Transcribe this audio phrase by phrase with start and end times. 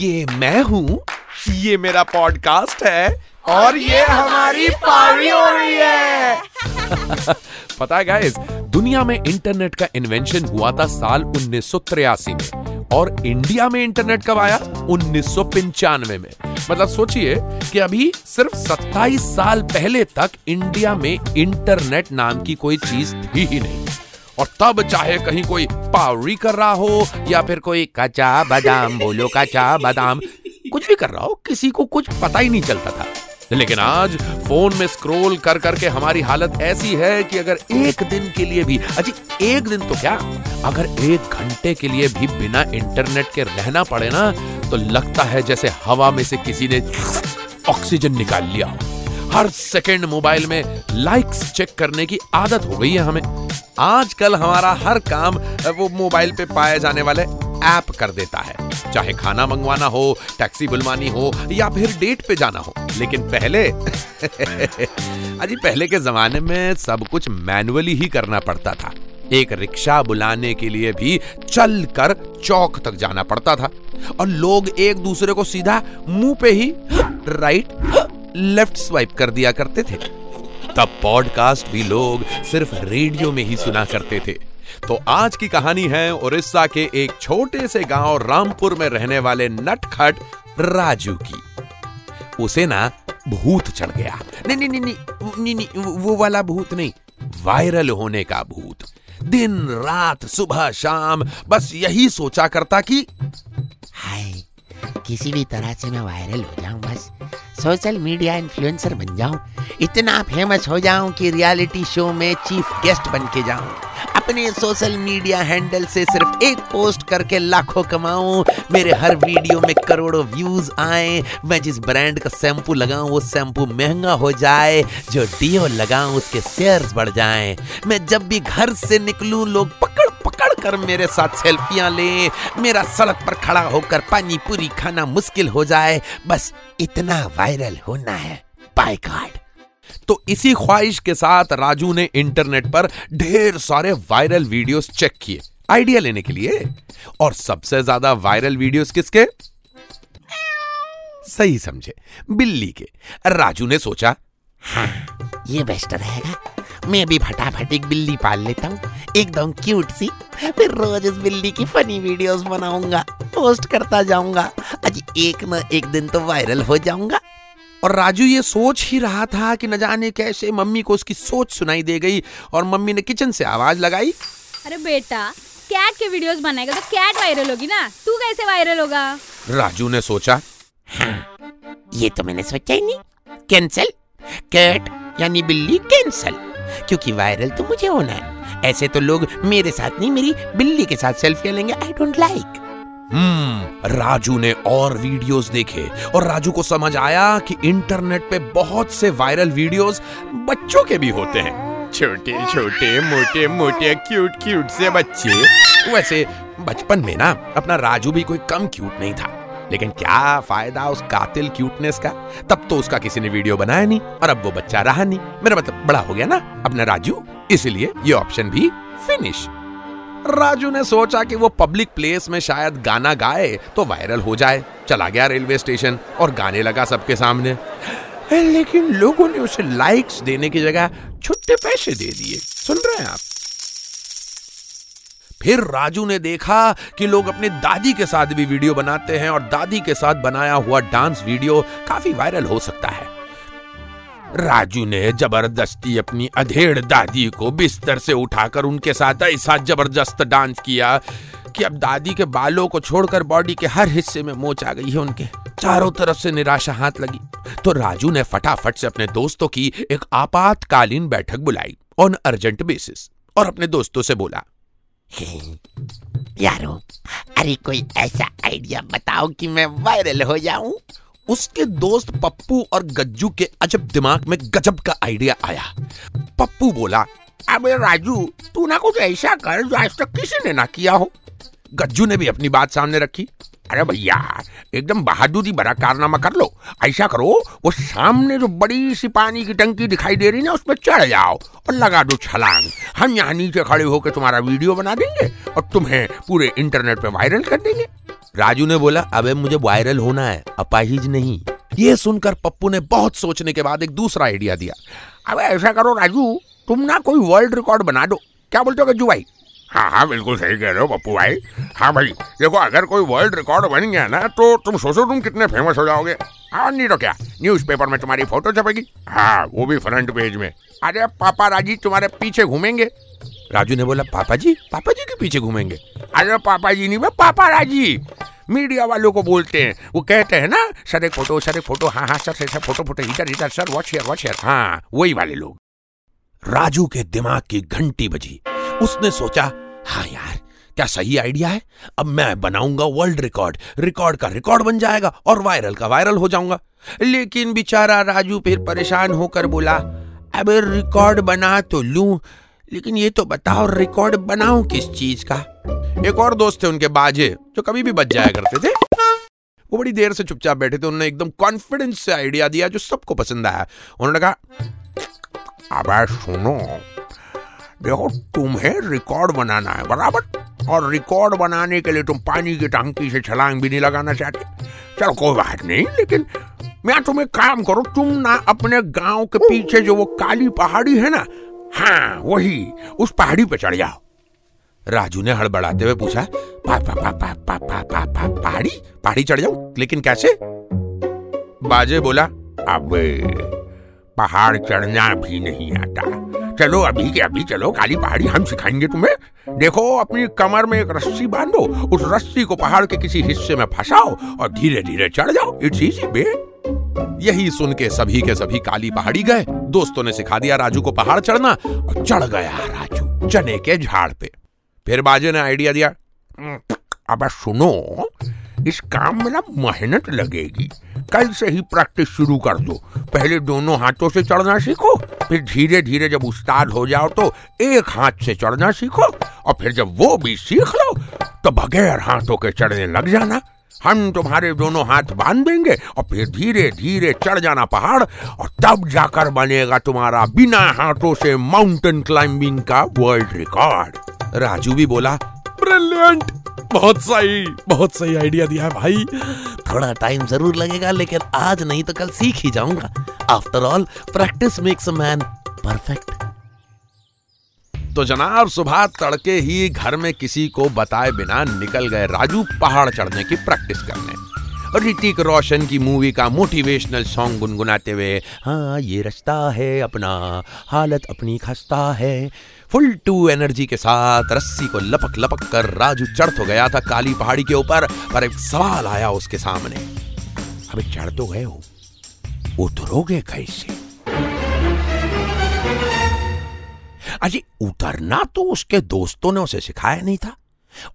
[0.00, 1.00] ये मैं हूँ।
[1.50, 6.36] ये मेरा पॉडकास्ट है। और ये हमारी पार्टी हो रही है।
[7.80, 13.68] पता है गाइस दुनिया में इंटरनेट का इन्वेंशन हुआ था साल 1983 में। और इंडिया
[13.68, 14.56] में इंटरनेट कब आया?
[14.90, 16.30] उन्नीस सौ पंचानवे में।
[16.70, 22.76] मतलब सोचिए कि अभी सिर्फ़ 27 साल पहले तक इंडिया में इंटरनेट नाम की कोई
[22.76, 23.86] चीज़ थी ही नहीं।
[24.40, 29.28] और तब चाहे कहीं कोई पावरी कर रहा हो या फिर कोई कच्चा बादाम, बोलो
[29.36, 30.20] कच्चा बादाम,
[30.72, 33.06] कुछ भी कर रहा हो, किसी को कुछ पता ही नहीं चलता था।
[33.52, 38.32] लेकिन आज फ़ोन में स्क्रॉल कर करके हमारी हालत ऐसी है कि अगर एक दिन
[38.36, 40.14] के लिए भी, अजी, एक दिन तो क्या?
[40.64, 44.30] अगर एक घंटे के लिए भी बिना इंटरनेट के रहना पड़े ना
[44.70, 46.80] तो लगता है जैसे हवा में से किसी ने
[47.68, 48.78] ऑक्सीजन निकाल लिया
[49.32, 53.49] हर सेकंड मोबाइल में लाइक्स चेक करने की आदत हो गई है हमें।
[53.80, 55.34] आजकल हमारा हर काम
[55.72, 57.22] वो मोबाइल पे पाए जाने वाले
[57.64, 62.36] ऐप कर देता है। चाहे खाना मंगवाना हो, टैक्सी बुलवानी हो, या फिर डेट पे
[62.36, 63.68] जाना हो। लेकिन पहले,
[65.40, 68.92] अजी पहले के जमाने में सब कुछ मैनुअली ही करना पड़ता था।
[69.32, 73.68] एक रिक्शा बुलाने के लिए भी चल कर चौक तक जाना पड़ता था।
[74.20, 76.74] और लोग एक दूसरे को सीधा मुँह पे ही
[77.28, 77.68] राइट
[78.36, 80.19] लेफ़्ट स्वाइप कर दिया करते थे।
[80.76, 84.32] तब पॉडकास्ट भी लोग सिर्फ़ रेडियो में ही सुना करते थे।
[84.88, 89.48] तो आज की कहानी है उड़ीसा के एक छोटे से गाँव रामपुर में रहने वाले
[89.48, 90.16] नटखट
[90.60, 91.42] राजू की।
[92.42, 92.90] उसे ना
[93.28, 94.94] भूत चढ़ गया। नहीं नहीं नहीं
[95.38, 96.92] नहीं नहीं वो वाला भूत नहीं,
[97.42, 98.76] वायरल होने का भूत।
[99.22, 103.06] दिन, रात, सुबह, शाम, बस यही सोचा करता कि,
[103.92, 104.49] हाय
[105.06, 107.10] किसी भी तरह से मैं वायरल हो जाऊँ, बस
[107.62, 109.40] सोशल मीडिया इन्फ्लुएंसर बन जाऊँ।
[109.80, 113.68] इतना फ़ेमस हो जाऊँ कि रियलिटी शो में चीफ गेस्ट बन के जाऊँ।
[114.16, 119.74] अपने सोशल मीडिया हैंडल से सिर्फ़ एक पोस्ट करके लाखों कमाऊं। मेरे हर वीडियो में
[119.88, 125.24] करोड़ों व्यूज़ आए। मैं जिस ब्रांड का शैम्पू लगाऊँ, वो शैम्पू महँगा हो जाए। जो
[125.24, 129.68] डीओ लगाऊँ, उसके शेयर्स बढ़ जाएँ। मैं जब भी घर से निकलूं, लोग
[130.60, 135.06] पकड़ पकड़ कर मेरे साथ सेल्फियाँ लें। मेरा सड़क पर खड़ा होकर पानी पूरी खाना
[135.06, 138.44] मुश्किल हो जाए। बस इतना वायरल होना है।
[138.76, 139.38] बाय कार्ड
[140.08, 145.40] तो इसी ख्वाहिश के साथ राजू ने इंटरनेट पर ढेर सारे वायरल वीडियोस चेक किए।
[145.70, 146.68] आइडिया लेने के लिए।
[147.20, 149.24] और सबसे ज़्यादा वायरल वीडियोस किसके?
[151.28, 151.94] सही समझे।
[152.30, 152.86] बिल्ली के।
[153.26, 154.16] राजू ने सोचा
[154.62, 154.86] हाँ
[155.48, 156.59] ये बेस्ट रहेगा।
[156.90, 158.80] मैं भी फटाफट एक बिल्ली पाल लेता हूँ।
[159.16, 160.08] एकदम क्यूट सी।
[160.46, 164.50] फिर रोज इस बिल्ली की फनी वीडियोस बनाऊँगा पोस्ट करता जाऊँगा।
[164.86, 167.20] आज एक न एक दिन तो वायरल हो जाऊँगा।
[167.84, 171.52] और राजू ये सोच ही रहा था कि न जाने कैसे मम्मी को उसकी सोच
[171.52, 174.10] सुनाई दे गई और मम्मी ने किचन से आवाज़ लगाई।
[174.66, 175.28] अरे बेटा
[175.70, 177.88] कैट के वीडियोस बनाएगा तो कैट वायरल होगी ना?
[178.06, 179.12] तू कैसे वायरल होगा?
[179.50, 180.40] राजू ने सोचा
[180.88, 181.46] हाँ
[181.94, 182.98] ये तो मैंने सोचा ही नहीं।
[183.50, 183.92] कैंसल
[184.52, 184.88] कैट
[185.20, 186.49] यानी बिल्ली कैंसल
[186.88, 190.96] क्योंकि वायरल तो मुझे होना है। ऐसे तो लोग मेरे साथ नहीं, मेरी बिल्ली के
[190.96, 192.58] साथ सेल्फी लेंगे। I don't like
[193.12, 198.92] hmm Raju ने और वीडियोस देखे और राजू को समझ आया कि इंटरनेट पे बहुत
[198.92, 200.00] से वायरल वीडियोस
[200.48, 205.42] बच्चों के भी होते हैं। छोटे छोटे, मोटे मोटे क्यूट क्यूट से बच्चे।
[205.92, 206.26] वैसे
[206.60, 209.39] बचपन में ना, अपना राजू भी कोई कम क्यूट नहीं था।
[209.72, 212.10] लेकिन क्या फ़ायदा उस कातिल क्यूटनेस का?
[212.50, 215.56] तब तो उसका किसी ने वीडियो बनाया नहीं, और अब वो बच्चा रहा नहीं। मेरा
[215.56, 216.36] मतलब बड़ा हो गया ना?
[216.66, 218.70] अपना राजू, इसलिए ये ऑप्शन भी
[219.06, 219.46] फिनिश
[220.30, 224.62] राजू ने सोचा कि वो पब्लिक प्लेस में शायद गाना गाए तो वायरल हो जाए।
[224.88, 227.56] चला गया रेलवे स्टेशन और गाने लगा सबके सामने।
[228.32, 230.90] लेकिन लोगों ने उसे लाइक्स देने की जगह
[231.22, 233.18] छुट्टे पैसे दे दिए। सुन रहे हैं आप?
[235.42, 239.42] फिर राजू ने देखा कि लोग अपने दादी के साथ भी वीडियो बनाते हैं और
[239.42, 243.06] दादी के साथ बनाया हुआ डांस वीडियो काफ़ी वायरल हो सकता है।
[244.36, 250.58] राजू ने ज़बरदस्ती अपनी अधेड़ दादी को बिस्तर से उठाकर उनके साथ ऐसा ज़बरदस्त डांस
[250.58, 250.96] किया
[251.56, 254.90] कि अब दादी के बालों को छोड़कर बॉडी के हर हिस्से में मोच आ गई
[254.90, 255.24] है उनके।
[255.60, 257.20] चारों तरफ़ से निराशा हाथ लगी।
[257.64, 263.10] तो राजू ने फटाफट से अपने दोस्तों की एक आपातकालीन बैठक बुलाई ऑन अर्जेंट बेसिस
[263.36, 264.44] और अपने दोस्तों से बोला
[266.40, 266.80] यारो,
[267.38, 270.74] अरे कोई ऐसा आइडिया बताओ कि मैं वायरल हो जाऊँ?
[271.28, 275.74] उसके दोस्त पप्पू और गज्जू के अजब दिमाग में गजब का आइडिया आया।
[276.38, 277.06] पप्पू बोला,
[277.48, 281.10] अबे राजू, तू ना कुछ ऐसा कर जो आज तक किसी ने ना किया हो।
[281.74, 283.28] गज्जू ने भी अपनी बात सामने रखी।
[283.70, 284.42] अरे भैया,
[284.74, 289.54] एकदम बहादुरी भरा कारनामा कर लो। ऐसा करो, वो सामने जो बड़ी सी पानी की
[289.54, 292.64] टंकी दिखाई दे रही ना, उसमें चढ़ जाओ और लगा दो छलांग।
[292.96, 297.42] हम यहाँ नीचे खड़े होकर तुम्हारा वीडियो बना देंगे और तुम्हें पूरे इंटरनेट पे वायरल
[297.42, 297.86] कर देंगे।
[298.36, 301.40] राजू ने बोला, अबे, मुझे वायरल होना है, अपाहिज नहीं।
[301.78, 304.74] ये सुनकर पप्पू ने बहुत सोचने के बाद एक दूसरा आइडिया दिया।
[305.32, 308.16] अब, ऐसा करो राजू, तुम ना कोई वर्ल्ड रिकॉर्ड बना दो।
[308.52, 309.24] क्या बोलते हो गज्जू भाई?
[309.70, 311.36] हाँ हाँ बिल्कुल सही कह रहे हो, पप्पू भाई।
[311.76, 312.06] हाँ भाई,
[312.40, 315.86] देखो, अगर कोई वर्ल्ड रिकॉर्ड बन गया ना तो तुम सोचो तुम कितने फ़ेमस हो
[315.86, 316.16] जाओगे।
[316.52, 320.52] हाँ नहीं तो क्या न्यूज़पेपर में तुम्हारी फ़ोटो छपेगी। हाँ वो भी फ्रंट पेज में।
[320.82, 322.84] अरे, पापा राज़ी, तुम्हारे पीछे घूमेंगे।
[323.52, 325.76] राजू ने बोला, पापा जी पापा जी के पीछे घूमेंगे।
[326.14, 328.00] अरे, पापा जी नहीं पापा राज़ी।
[328.50, 331.86] मीडिया वालों को बोलते हैं, वो कहते हैं ना, सर, एक फ़ोटो सर, एक फ़ोटो
[331.86, 335.12] हाँ हाँ सर सर फ़ोटो फ़ोटो इधर इधर, sir watch share watch share हाँ वही
[335.12, 335.56] वाले लोग।
[336.48, 338.40] राजू के दिमाग की घंटी बजी।
[338.82, 339.42] उसने सोचा
[339.86, 340.38] हाँ यार,
[340.76, 341.60] क्या सही आइडिया है?
[341.98, 346.28] अब मैं बनाऊँगा वर्ल्ड रिकॉर्ड रिकॉर्ड का रिकॉर्ड बन जाएगा और वायरल का वायरल हो
[346.28, 346.58] जाऊँगा.
[347.02, 349.74] लेकिन बेचारा राजू फिर परेशान होकर बोला,
[350.34, 352.20] अबे रिकॉर्ड बना तो लूँ,
[352.72, 355.36] लेकिन ये तो बताओ रिकॉर्ड बनाऊँ किस चीज़ का?
[356.06, 358.72] एक और दोस्त थे उनके बाजे, जो कभी भी बच जाया करते थे।
[359.72, 363.14] वो बड़ी देर से चुपचाप बैठे थे, उन्होंने एकदम कॉन्फिडेंस से आइडिया दिया जो सबको
[363.14, 363.66] पसंद आया।
[364.00, 364.36] उन्होंने कहा,
[365.72, 366.58] अब सुनो
[367.82, 370.40] देखो तुम्हें रिकॉर्ड बनाना है बराबर?
[370.70, 374.38] और रिकॉर्ड बनाने के लिए तुम पानी की टंकी से छलांग भी नहीं लगाना चाहते।
[375.00, 376.26] चलो कोई बात नहीं लेकिन
[376.86, 381.10] मैं तुम्हें काम करो तुम ना अपने गाँव के पीछे जो वो काली पहाड़ी है
[381.10, 381.24] ना
[381.74, 384.00] हाँ वही उस पहाड़ी पे चढ़ जाओ।
[384.88, 386.26] राजू ने हड़बड़ाते हुए पूछा
[386.66, 388.70] पा, पा, पा, पा, पहाड़ी?
[389.04, 389.74] पहाड़ी चढ़ जाऊँ?
[389.78, 390.38] लेकिन कैसे?
[391.68, 392.24] बाजे बोला
[392.68, 392.90] अब
[394.20, 396.02] पहाड़ चढ़ना भी नहीं आता।
[396.56, 399.14] चलो, अभी के, अभी चलो, काली पहाड़ी हम सिखाएँगे तुम्हें।
[399.58, 401.58] देखो, अपनी कमर में एक रस्सी बांधो,
[401.88, 405.82] उस रस्सी को पहाड़ के किसी हिस्से में फंसाओ और धीरे धीरे चढ़ जाओ। इट्स
[405.82, 406.26] इजी बे
[407.26, 410.92] यही सुन के सभी के सभी काली पहाड़ी गए। दोस्तों ने सिखा दिया राजू को
[410.92, 414.30] पहाड़ चढ़ना और चढ़ गया राजू, चने के झाड़ पे।
[414.86, 415.94] फिर बाजे ने आइडिया दिया।
[417.10, 418.08] अब सुनो,
[418.66, 420.70] इस काम में ना मेहनत लगेगी।
[421.12, 422.74] कल से ही प्रैक्टिस शुरू कर दो।
[423.12, 424.96] पहले दोनों हाथों से चढ़ना सीखो,
[425.28, 429.72] फिर धीरे धीरे जब उस्ताद हो जाओ तो एक हाथ से चढ़ना सीखो, और फिर
[429.72, 430.92] जब वो भी सीख लो
[431.44, 433.40] तो बगैर हाथों के चढ़ने लग जाना।
[433.82, 438.88] हम तुम्हारे दोनों हाथ बाँध देंगे और फिर धीरे धीरे चढ़ जाना पहाड़, और तब
[438.88, 443.96] जाकर बनेगा तुम्हारा बिना हाथों से माउंटेन क्लाइंबिंग का वर्ल्ड रिकॉर्ड
[444.36, 445.16] राजू भी बोला
[445.62, 446.30] ब्रिलियंट
[446.72, 449.04] बहुत सही बहुत सही आइडिया दिया है भाई।
[449.70, 452.92] थोड़ा टाइम ज़रूर लगेगा लेकिन आज नहीं तो कल सीख ही जाऊँगा।
[453.30, 455.22] After all practice makes a man
[455.64, 456.18] perfect
[457.94, 462.88] तो जनाब सुबह तड़के ही घर में किसी को बताए बिना निकल गए राजू पहाड़
[462.90, 464.29] चढ़ने की प्रैक्टिस करने।
[464.76, 471.04] ऋतिक रोशन की मूवी का मोटिवेशनल सॉन्ग गुनगुनाते हुए हाँ ये रास्ता है अपना, हालत
[471.10, 472.30] अपनी खस्ता है।
[472.70, 476.80] फुल टू एनर्जी के साथ रस्सी को लपक लपक कर राजू चढ़ तो गया था
[476.80, 479.76] काली पहाड़ी के ऊपर, पर एक सवाल आया उसके सामने।
[480.72, 481.60] अबे चढ़ तो गए हो,
[482.60, 483.78] उतरोगे कैसे?
[487.22, 490.36] अजी उतरना तो उसके दोस्तों ने उसे सिखाया नहीं था,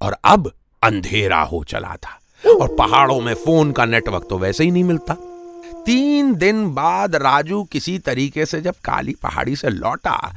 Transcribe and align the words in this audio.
और 0.02 0.18
अब 0.26 0.52
अंधेरा 0.84 1.42
हो 1.44 1.64
चला 1.64 1.96
था। 1.96 2.20
और 2.44 2.76
पहाड़ों 2.76 3.20
में 3.22 3.34
फ़ोन 3.36 3.72
का 3.72 3.86
नेटवर्क 3.86 4.26
तो 4.30 4.38
वैसे 4.38 4.64
ही 4.64 4.72
नहीं 4.72 4.84
मिलता। 4.84 5.14
तीन 5.86 6.34
दिन 6.36 6.68
बाद 6.74 7.16
राजू 7.16 7.64
किसी 7.64 7.98
तरीके 8.00 8.46
से 8.46 8.62
जब 8.62 8.76
काली 8.86 9.16
पहाड़ी 9.24 9.56
से 9.56 9.70
लौटा, 9.70 10.34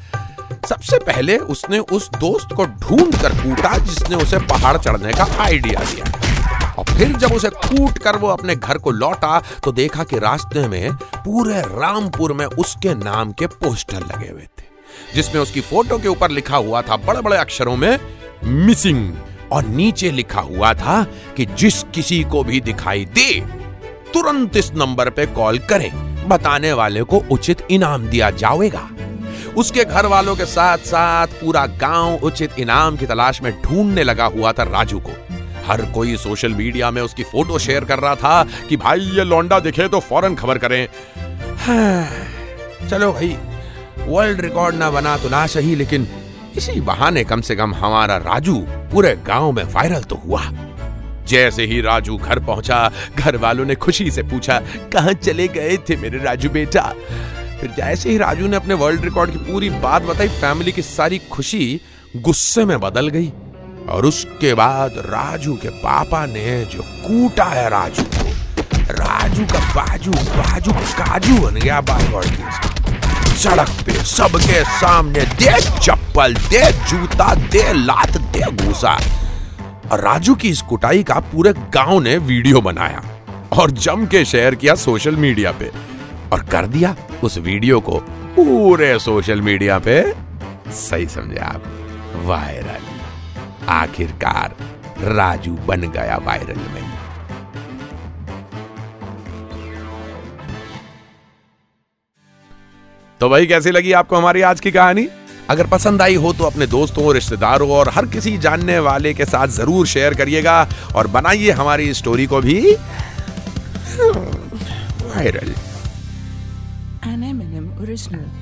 सबसे 0.68 0.98
पहले 0.98 1.36
उसने 1.46 1.78
उस 1.78 2.08
दोस्त 2.10 2.54
को 2.56 2.64
ढूंढ 2.64 3.14
कर 3.14 3.34
कूटा 3.34 3.76
जिसने 3.78 4.16
उसे 4.16 4.38
पहाड़ 4.46 4.76
चढ़ने 4.76 5.12
का 5.12 5.26
आइडिया 5.42 5.84
दिया। 5.84 6.74
और 6.78 6.84
फिर 6.86 7.12
जब 7.14 7.32
उसे 7.32 7.48
कूट 7.50 7.98
कर 7.98 8.16
वो 8.16 8.28
अपने 8.28 8.54
घर 8.56 8.78
को 8.78 8.90
लौटा 8.90 9.40
तो 9.64 9.72
देखा 9.72 10.04
कि 10.04 10.18
रास्ते 10.18 10.66
में 10.68 10.92
पूरे 10.94 11.60
रामपुर 11.60 12.32
में 12.32 12.44
उसके 12.46 12.94
नाम 12.94 13.32
के 13.32 13.46
पोस्टर 13.46 14.00
लगे 14.02 14.28
हुए 14.28 14.42
थे, 14.42 14.66
जिसमें 15.14 15.40
उसकी 15.42 15.60
फ़ोटो 15.62 15.98
के 15.98 16.08
ऊपर 16.08 16.30
लिखा 16.30 16.56
हुआ 16.56 16.82
था 16.82 16.96
बड़े 16.98 17.20
बड़े 17.20 17.36
अक्षरों 17.36 17.76
में, 17.76 17.98
मिसिंग। 18.44 19.12
और 19.52 19.66
नीचे 19.66 20.10
लिखा 20.10 20.40
हुआ 20.40 20.72
था 20.74 21.02
कि 21.36 21.46
जिस 21.54 21.82
किसी 21.94 22.22
को 22.24 22.42
भी 22.44 22.60
दिखाई 22.60 23.04
दे 23.14 23.32
तुरंत 24.14 24.56
इस 24.56 24.72
नंबर 24.74 25.10
पे 25.10 25.26
कॉल 25.26 25.58
करें। 25.70 25.90
बताने 26.28 26.72
वाले 26.72 27.02
को 27.02 27.22
उचित 27.30 27.66
इनाम 27.70 28.06
दिया 28.06 28.30
जाएगा। 28.32 28.88
उसके 29.56 29.84
घर 29.84 30.06
वालों 30.06 30.34
के 30.36 30.44
साथ 30.44 30.78
साथ 30.78 31.26
पूरा 31.40 31.66
गाँव 31.80 32.24
उचित 32.24 32.58
इनाम 32.58 32.96
की 32.96 33.06
तलाश 33.06 33.42
में 33.42 33.52
ढूँढने 33.62 34.02
लगा 34.02 34.24
हुआ 34.26 34.52
था 34.52 34.62
राजू 34.62 34.98
को। 35.00 35.12
हर 35.66 35.82
कोई 35.92 36.16
सोशल 36.16 36.52
मीडिया 36.54 36.90
में 36.90 37.00
उसकी 37.02 37.22
फ़ोटो 37.22 37.58
शेयर 37.58 37.84
कर 37.84 37.98
रहा 37.98 38.14
था 38.14 38.42
कि 38.68 38.76
भाई 38.76 39.00
ये 39.16 39.24
लौंडा 39.24 39.58
दिखे 39.60 39.88
तो 39.88 40.00
फ़ौरन 40.00 40.34
खबर 40.34 40.58
करें। 40.58 40.86
हाँ, 41.58 42.08
चलो 42.90 43.12
भाई 43.12 43.36
वर्ल्ड 44.06 44.40
रिकॉर्ड 44.40 44.76
ना 44.76 44.90
बना 44.90 45.16
तो 45.16 45.28
ना 45.28 45.46
सही 45.46 45.74
लेकिन 45.76 46.06
इसी 46.56 46.80
बहाने 46.80 47.24
कम 47.24 47.40
से 47.40 47.56
कम 47.56 47.74
हमारा 47.74 48.16
राजू 48.16 48.58
पूरे 48.92 49.16
गाँव 49.26 49.52
में 49.52 49.64
वायरल 49.64 50.02
तो 50.02 50.16
हुआ। 50.16 50.42
जैसे 51.26 51.64
ही 51.64 51.80
राजू 51.80 52.16
घर 52.16 52.38
पहुँचा 52.38 52.90
घर 53.18 53.36
वालों 53.36 53.64
ने 53.64 53.74
खुशी 53.74 54.10
से 54.10 54.22
पूछा, 54.22 54.60
कहाँ 54.92 55.12
चले 55.12 55.48
गए 55.48 55.76
थे 55.76 55.96
मेरे 55.96 56.18
राजू 56.18 56.50
बेटा? 56.50 56.94
फिर 57.60 57.70
जैसे 57.70 58.10
ही 58.10 58.18
राजू 58.18 58.46
ने 58.46 58.56
अपने 58.56 58.74
वर्ल्ड 58.74 59.04
रिकॉर्ड 59.04 59.30
की 59.30 59.38
पूरी 59.38 59.70
बात 59.70 60.02
बताई 60.02 60.28
फैमिली 60.28 60.72
की 60.72 60.82
सारी 60.82 61.18
खुशी 61.18 61.80
गुस्से 62.16 62.64
में 62.64 62.80
बदल 62.80 63.08
गई। 63.08 63.32
और 63.88 64.06
उसके 64.06 64.54
बाद 64.54 64.92
राजू 64.96 65.54
के 65.54 65.68
पापा 65.68 66.26
ने 66.26 66.64
जो 66.64 66.82
कूटा 66.82 67.44
है 67.44 67.68
राजू 67.68 68.02
को, 68.02 68.30
राजू 68.90 69.44
का 69.44 69.58
बाजू 69.74 70.10
बाजू 70.10 70.72
काजू 70.72 71.38
बन 71.38 71.54
गया 71.54 71.80
की 71.80 72.67
सड़क 73.38 73.68
पे 73.86 73.92
सबके 73.92 74.64
सामने 74.64 75.20
दे 75.20 75.60
चप्पल, 75.60 76.34
दे 76.34 76.72
जूता, 76.72 77.34
दे 77.34 77.72
लात, 77.72 78.16
दे 78.16 78.66
घूसा। 78.66 78.98
और 79.92 80.00
राजू 80.00 80.34
की 80.34 80.48
इस 80.48 80.62
कुटाई 80.62 81.02
का 81.02 81.14
पूरे 81.14 81.52
गाँव 81.52 82.00
ने 82.00 82.16
वीडियो 82.18 82.60
बनाया 82.60 83.02
और 83.52 83.70
जम 83.70 84.06
के 84.06 84.24
शेयर 84.24 84.54
किया 84.54 84.74
सोशल 84.74 85.16
मीडिया 85.16 85.52
पे 85.52 85.70
और 86.32 86.44
कर 86.44 86.66
दिया 86.66 86.96
उस 87.24 87.38
वीडियो 87.38 87.80
को 87.80 87.98
पूरे 88.36 88.98
सोशल 88.98 89.40
मीडिया 89.40 89.78
पे। 89.78 90.02
सही 90.68 91.06
समझे 91.06 91.38
आप? 91.38 91.62
वायरल। 92.24 93.66
आखिरकार 93.68 94.56
राजू 95.14 95.52
बन 95.52 95.80
गया 95.80 96.16
वायरल 96.16 96.60
में। 96.74 96.97
तो 103.20 103.28
भाई 103.28 103.46
कैसी 103.46 103.70
लगी 103.70 103.92
आपको 103.92 104.16
हमारी 104.16 104.42
आज 104.42 104.60
की 104.60 104.70
कहानी? 104.72 105.06
अगर 105.50 105.66
पसंद 105.66 106.02
आई 106.02 106.14
हो 106.14 106.32
तो 106.32 106.44
अपने 106.44 106.66
दोस्तों 106.66 107.14
रिश्तेदारों 107.14 107.70
और 107.70 107.88
हर 107.88 108.06
किसी 108.06 108.36
जानने 108.38 108.78
वाले 108.78 109.14
के 109.14 109.24
साथ 109.24 109.48
ज़रूर 109.48 109.86
शेयर 109.86 110.14
करिएगा 110.14 110.56
और 110.94 111.06
बनाइए 111.06 111.50
हमारी 111.50 111.94
स्टोरी 111.94 112.26
को 112.26 112.40
भी। 112.40 112.60
वायरल। 115.04 115.54
Eminem 117.08 117.66
original. 117.82 118.37